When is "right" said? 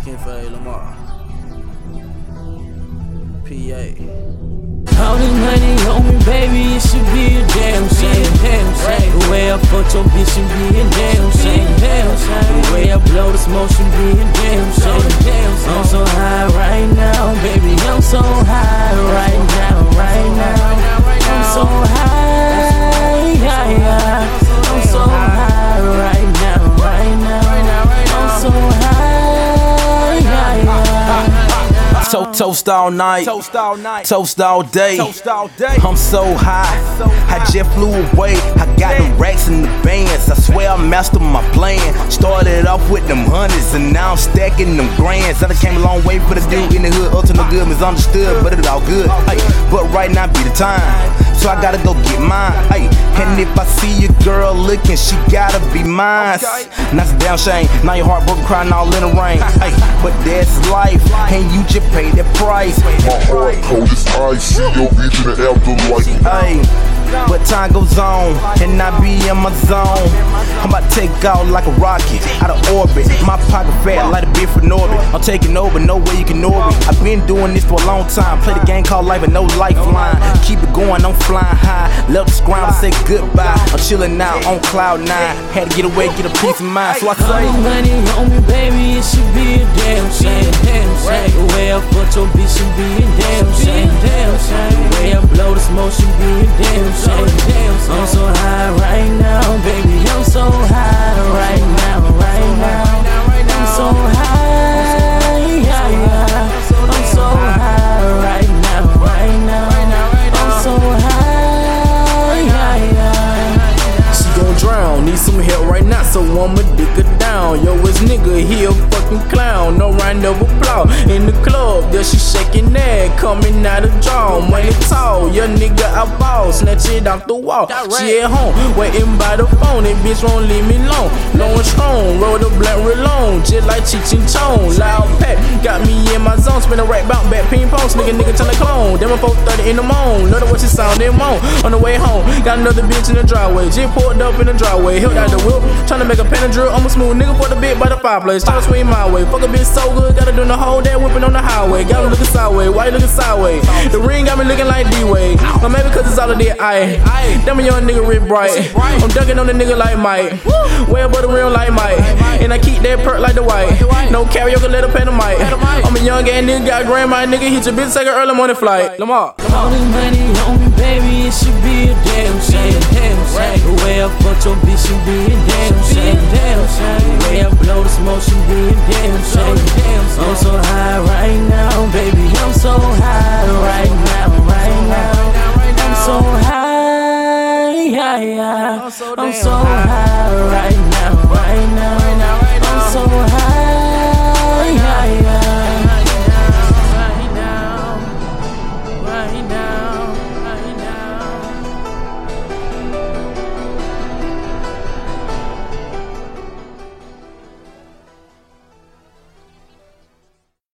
49.92-50.10, 115.66-115.84, 136.86-137.02, 181.00-181.40, 183.66-183.90, 184.46-184.82